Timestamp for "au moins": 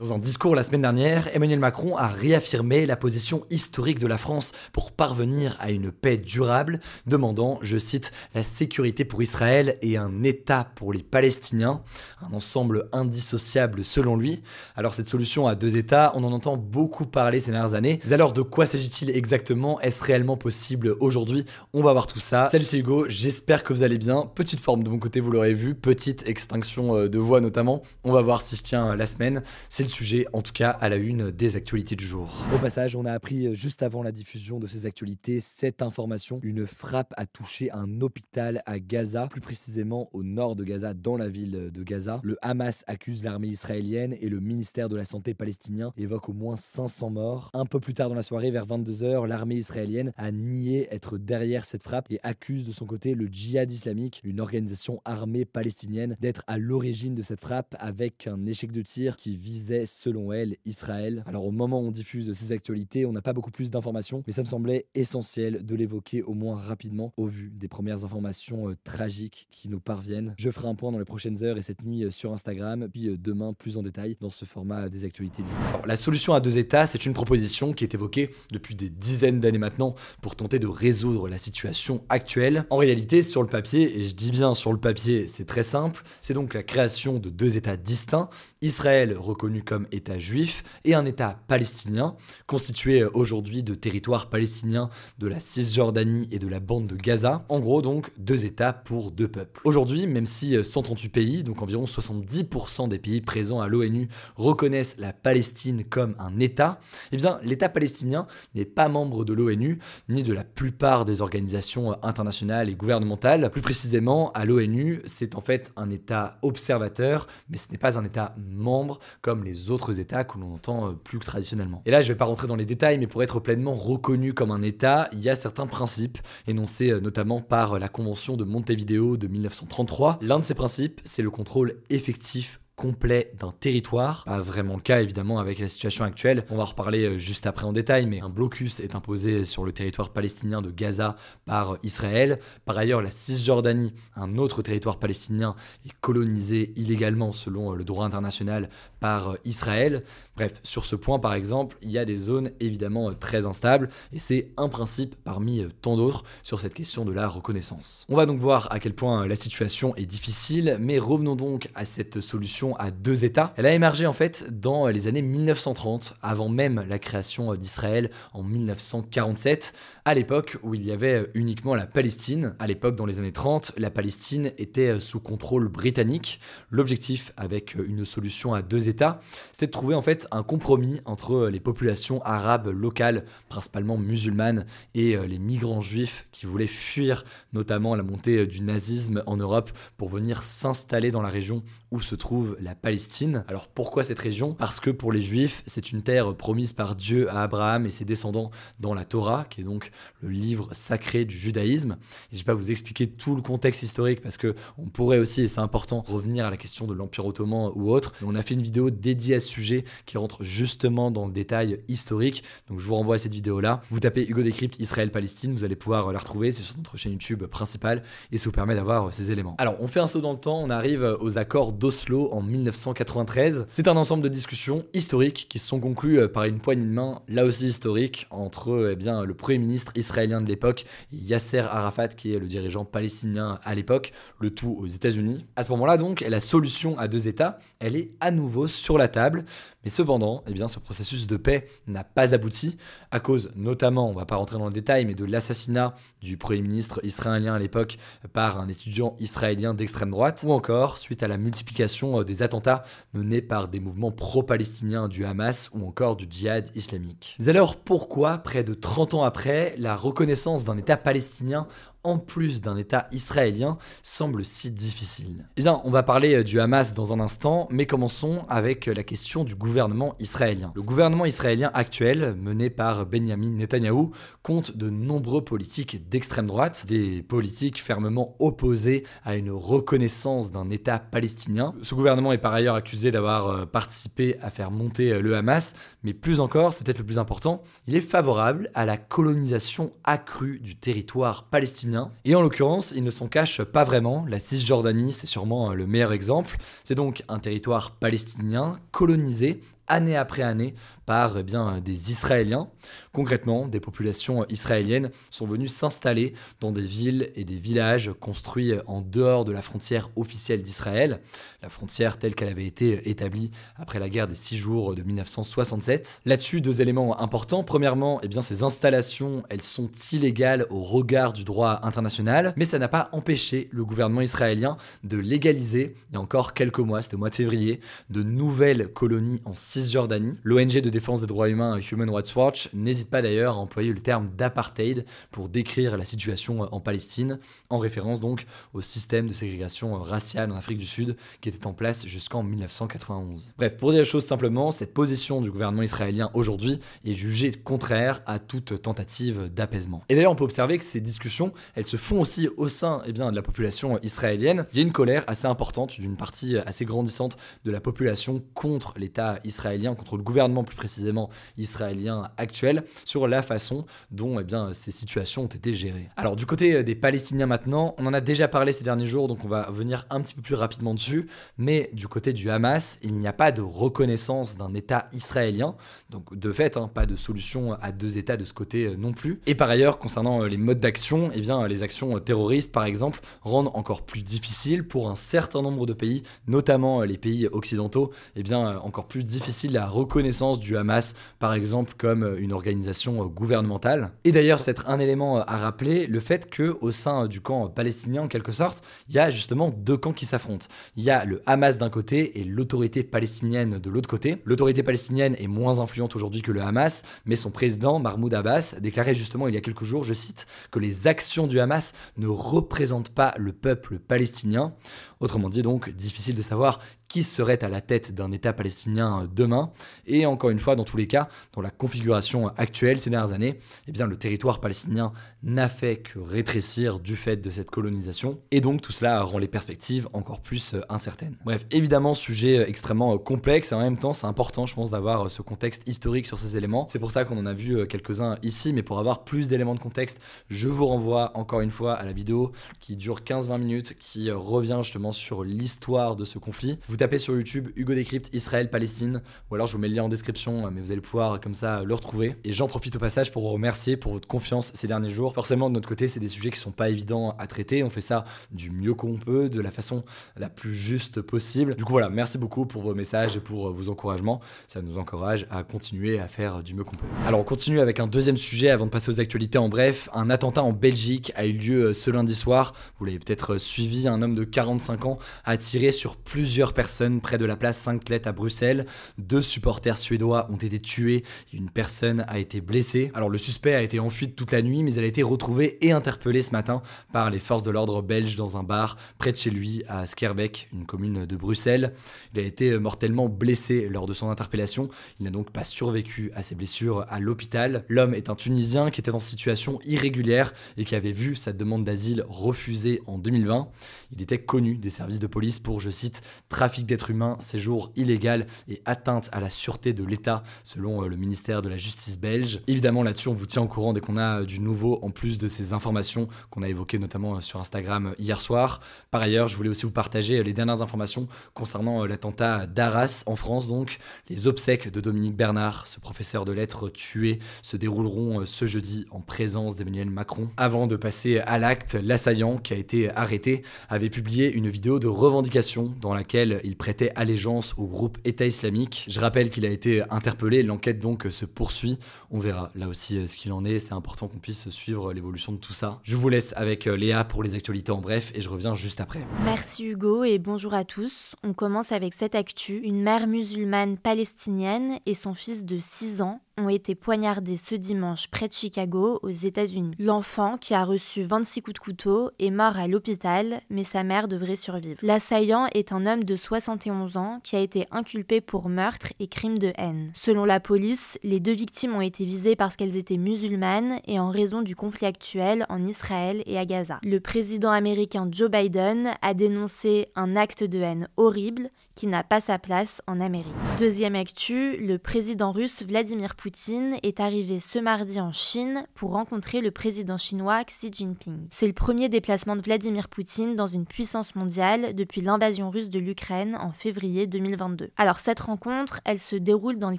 46.28-46.56, 66.22-66.56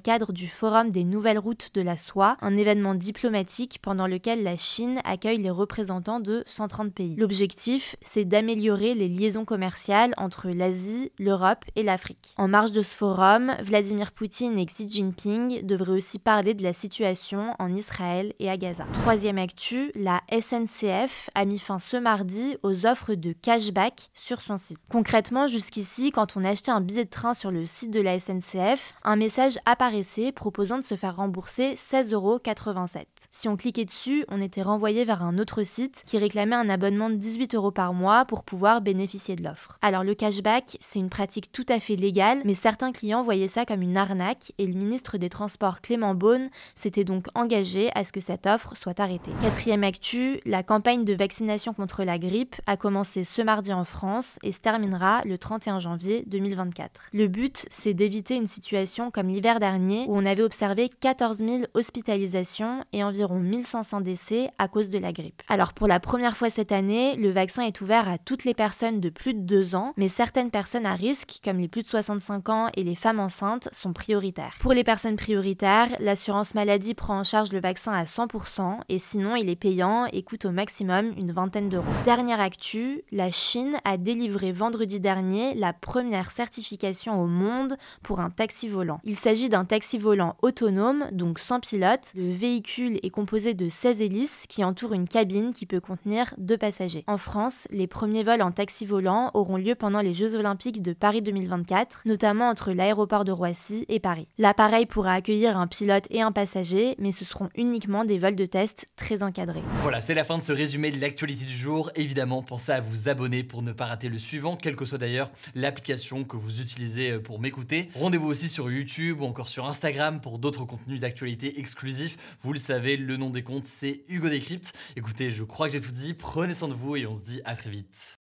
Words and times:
cadre 0.00 0.32
du 0.32 0.48
Forum 0.48 0.90
des 0.90 1.04
nouvelles 1.04 1.38
routes 1.38 1.70
de 1.72 1.82
la 1.82 1.96
soie, 1.96 2.34
un 2.40 2.56
événement 2.56 2.96
diplomatique 2.96 3.78
pendant 3.80 4.08
lequel 4.08 4.42
la 4.42 4.56
Chine 4.56 5.00
accueille 5.04 5.38
les 5.38 5.50
représentants 5.50 6.18
de 6.18 6.42
130 6.46 6.92
pays. 6.92 7.14
L'objectif, 7.14 7.94
c'est 8.02 8.24
d'améliorer 8.24 8.94
les 8.94 9.08
liaisons 9.08 9.44
commerciales 9.44 10.14
entre 10.16 10.48
l'Asie, 10.48 11.12
l'Europe 11.20 11.64
et 11.76 11.84
la 11.84 11.91
en 12.36 12.48
marge 12.48 12.72
de 12.72 12.82
ce 12.82 12.94
forum, 12.94 13.54
Vladimir 13.62 14.12
Poutine 14.12 14.58
et 14.58 14.66
Xi 14.66 14.88
Jinping 14.88 15.64
devraient 15.66 15.92
aussi 15.92 16.18
parler 16.18 16.54
de 16.54 16.62
la 16.62 16.72
situation 16.72 17.54
en 17.58 17.74
Israël 17.74 18.32
et 18.38 18.50
à 18.50 18.56
Gaza. 18.56 18.84
Troisième 18.92 19.38
actu, 19.38 19.92
la 19.94 20.20
SNCF 20.30 21.30
a 21.34 21.44
mis 21.44 21.58
fin 21.58 21.78
ce 21.78 21.96
mardi 21.96 22.56
aux 22.62 22.86
offres 22.86 23.14
de 23.14 23.32
cashback 23.32 24.10
sur 24.14 24.40
son 24.40 24.56
site. 24.56 24.78
Concrètement, 24.88 25.48
jusqu'ici, 25.48 26.12
quand 26.12 26.36
on 26.36 26.44
achetait 26.44 26.70
un 26.70 26.80
billet 26.80 27.04
de 27.04 27.10
train 27.10 27.34
sur 27.34 27.50
le 27.50 27.66
site 27.66 27.90
de 27.90 28.00
la 28.00 28.18
SNCF, 28.18 28.94
un 29.04 29.16
message 29.16 29.58
apparaissait 29.66 30.32
proposant 30.32 30.78
de 30.78 30.84
se 30.84 30.96
faire 30.96 31.16
rembourser 31.16 31.74
16,87 31.74 32.12
euros. 32.14 32.40
Si 33.30 33.48
on 33.48 33.56
cliquait 33.56 33.84
dessus, 33.84 34.24
on 34.28 34.40
était 34.40 34.62
renvoyé 34.62 35.04
vers 35.04 35.22
un 35.22 35.38
autre 35.38 35.62
site 35.62 36.02
qui 36.06 36.18
réclamait 36.18 36.56
un 36.56 36.68
abonnement 36.68 37.10
de 37.10 37.16
18 37.16 37.54
euros 37.54 37.70
par 37.70 37.94
mois 37.94 38.24
pour 38.24 38.44
pouvoir 38.44 38.80
bénéficier 38.80 39.36
de 39.36 39.42
l'offre. 39.42 39.78
Alors 39.82 40.04
le 40.04 40.14
cashback, 40.14 40.76
c'est 40.80 40.98
une 40.98 41.10
pratique 41.10 41.50
tout 41.52 41.66
fait 41.80 41.96
légal, 41.96 42.42
mais 42.44 42.54
certains 42.54 42.92
clients 42.92 43.22
voyaient 43.22 43.48
ça 43.48 43.64
comme 43.64 43.82
une 43.82 43.96
arnaque 43.96 44.52
et 44.58 44.66
le 44.66 44.74
ministre 44.74 45.18
des 45.18 45.28
Transports 45.28 45.80
Clément 45.80 46.14
Beaune 46.14 46.50
s'était 46.74 47.04
donc 47.04 47.26
engagé 47.34 47.90
à 47.94 48.04
ce 48.04 48.12
que 48.12 48.20
cette 48.20 48.46
offre 48.46 48.76
soit 48.76 49.00
arrêtée. 49.00 49.32
Quatrième 49.40 49.84
actu, 49.84 50.40
la 50.44 50.62
campagne 50.62 51.04
de 51.04 51.14
vaccination 51.14 51.72
contre 51.72 52.04
la 52.04 52.18
grippe 52.18 52.56
a 52.66 52.76
commencé 52.76 53.24
ce 53.24 53.42
mardi 53.42 53.72
en 53.72 53.84
France 53.84 54.38
et 54.42 54.52
se 54.52 54.60
terminera 54.60 55.22
le 55.24 55.38
31 55.38 55.78
janvier 55.80 56.24
2024. 56.26 57.08
Le 57.12 57.28
but, 57.28 57.66
c'est 57.70 57.94
d'éviter 57.94 58.36
une 58.36 58.46
situation 58.46 59.10
comme 59.10 59.28
l'hiver 59.28 59.60
dernier 59.60 60.06
où 60.08 60.16
on 60.16 60.26
avait 60.26 60.42
observé 60.42 60.88
14 60.88 61.38
000 61.38 61.62
hospitalisations 61.74 62.84
et 62.92 63.04
environ 63.04 63.38
1500 63.38 64.00
décès 64.00 64.50
à 64.58 64.68
cause 64.68 64.88
de 64.88 64.98
la 64.98 65.12
grippe. 65.12 65.42
Alors 65.48 65.72
pour 65.72 65.86
la 65.86 66.00
première 66.00 66.36
fois 66.36 66.50
cette 66.50 66.72
année, 66.72 67.16
le 67.16 67.30
vaccin 67.30 67.62
est 67.64 67.80
ouvert 67.80 68.08
à 68.08 68.18
toutes 68.18 68.44
les 68.44 68.54
personnes 68.54 69.00
de 69.00 69.08
plus 69.08 69.34
de 69.34 69.40
2 69.40 69.74
ans, 69.74 69.92
mais 69.96 70.08
certaines 70.08 70.50
personnes 70.50 70.86
à 70.86 70.94
risque, 70.94 71.40
comme 71.44 71.58
les 71.62 71.68
plus 71.68 71.84
de 71.84 71.88
65 71.88 72.48
ans 72.48 72.68
et 72.76 72.82
les 72.82 72.96
femmes 72.96 73.20
enceintes 73.20 73.68
sont 73.72 73.92
prioritaires. 73.92 74.54
Pour 74.58 74.72
les 74.72 74.82
personnes 74.82 75.14
prioritaires, 75.14 75.88
l'assurance 76.00 76.56
maladie 76.56 76.94
prend 76.94 77.20
en 77.20 77.24
charge 77.24 77.52
le 77.52 77.60
vaccin 77.60 77.92
à 77.92 78.04
100% 78.04 78.80
et 78.88 78.98
sinon 78.98 79.36
il 79.36 79.48
est 79.48 79.56
payant 79.56 80.06
et 80.06 80.24
coûte 80.24 80.44
au 80.44 80.50
maximum 80.50 81.12
une 81.16 81.30
vingtaine 81.30 81.68
d'euros. 81.68 81.86
Dernière 82.04 82.40
actu, 82.40 83.02
la 83.12 83.30
Chine 83.30 83.76
a 83.84 83.96
délivré 83.96 84.50
vendredi 84.50 84.98
dernier 84.98 85.54
la 85.54 85.72
première 85.72 86.32
certification 86.32 87.22
au 87.22 87.26
monde 87.26 87.76
pour 88.02 88.18
un 88.18 88.30
taxi 88.30 88.68
volant. 88.68 89.00
Il 89.04 89.14
s'agit 89.14 89.48
d'un 89.48 89.64
taxi 89.64 89.98
volant 89.98 90.34
autonome, 90.42 91.06
donc 91.12 91.38
sans 91.38 91.60
pilote. 91.60 92.12
Le 92.16 92.28
véhicule 92.28 92.98
est 93.04 93.10
composé 93.10 93.54
de 93.54 93.68
16 93.68 94.00
hélices 94.00 94.46
qui 94.48 94.64
entourent 94.64 94.94
une 94.94 95.06
cabine 95.06 95.52
qui 95.52 95.66
peut 95.66 95.80
contenir 95.80 96.34
deux 96.38 96.58
passagers. 96.58 97.04
En 97.06 97.18
France, 97.18 97.68
les 97.70 97.86
premiers 97.86 98.24
vols 98.24 98.42
en 98.42 98.50
taxi 98.50 98.84
volant 98.84 99.30
auront 99.34 99.56
lieu 99.56 99.76
pendant 99.76 100.00
les 100.00 100.12
Jeux 100.12 100.34
Olympiques 100.34 100.82
de 100.82 100.92
Paris 100.92 101.22
2024 101.52 102.02
notamment 102.06 102.48
entre 102.48 102.72
l'aéroport 102.72 103.24
de 103.24 103.32
Roissy 103.32 103.84
et 103.88 104.00
Paris. 104.00 104.26
L'appareil 104.38 104.86
pourra 104.86 105.12
accueillir 105.12 105.56
un 105.58 105.66
pilote 105.66 106.04
et 106.10 106.22
un 106.22 106.32
passager, 106.32 106.94
mais 106.98 107.12
ce 107.12 107.24
seront 107.24 107.48
uniquement 107.54 108.04
des 108.04 108.18
vols 108.18 108.36
de 108.36 108.46
test 108.46 108.86
très 108.96 109.22
encadrés. 109.22 109.62
Voilà, 109.82 110.00
c'est 110.00 110.14
la 110.14 110.24
fin 110.24 110.38
de 110.38 110.42
ce 110.42 110.52
résumé 110.52 110.90
de 110.90 111.00
l'actualité 111.00 111.44
du 111.44 111.52
jour. 111.52 111.90
Évidemment, 111.94 112.42
pensez 112.42 112.72
à 112.72 112.80
vous 112.80 113.08
abonner 113.08 113.44
pour 113.44 113.62
ne 113.62 113.72
pas 113.72 113.86
rater 113.86 114.08
le 114.08 114.18
suivant, 114.18 114.56
quelle 114.56 114.76
que 114.76 114.84
soit 114.84 114.98
d'ailleurs 114.98 115.30
l'application 115.54 116.24
que 116.24 116.36
vous 116.36 116.60
utilisez 116.60 117.18
pour 117.18 117.40
m'écouter. 117.40 117.88
Rendez-vous 117.94 118.28
aussi 118.28 118.48
sur 118.48 118.70
YouTube 118.70 119.20
ou 119.20 119.24
encore 119.24 119.48
sur 119.48 119.66
Instagram 119.66 120.20
pour 120.20 120.38
d'autres 120.38 120.64
contenus 120.64 121.00
d'actualité 121.00 121.58
exclusifs. 121.58 122.16
Vous 122.42 122.52
le 122.52 122.58
savez, 122.58 122.96
le 122.96 123.16
nom 123.16 123.30
des 123.30 123.42
comptes, 123.42 123.66
c'est 123.66 124.04
Hugo 124.08 124.28
Décrypte. 124.28 124.72
Écoutez, 124.96 125.30
je 125.30 125.44
crois 125.44 125.66
que 125.66 125.72
j'ai 125.74 125.80
tout 125.80 125.92
dit. 125.92 126.14
Prenez 126.14 126.54
soin 126.54 126.68
de 126.68 126.74
vous 126.74 126.96
et 126.96 127.06
on 127.06 127.14
se 127.14 127.22
dit 127.22 127.40
à 127.44 127.54
très 127.54 127.70
vite. 127.70 128.18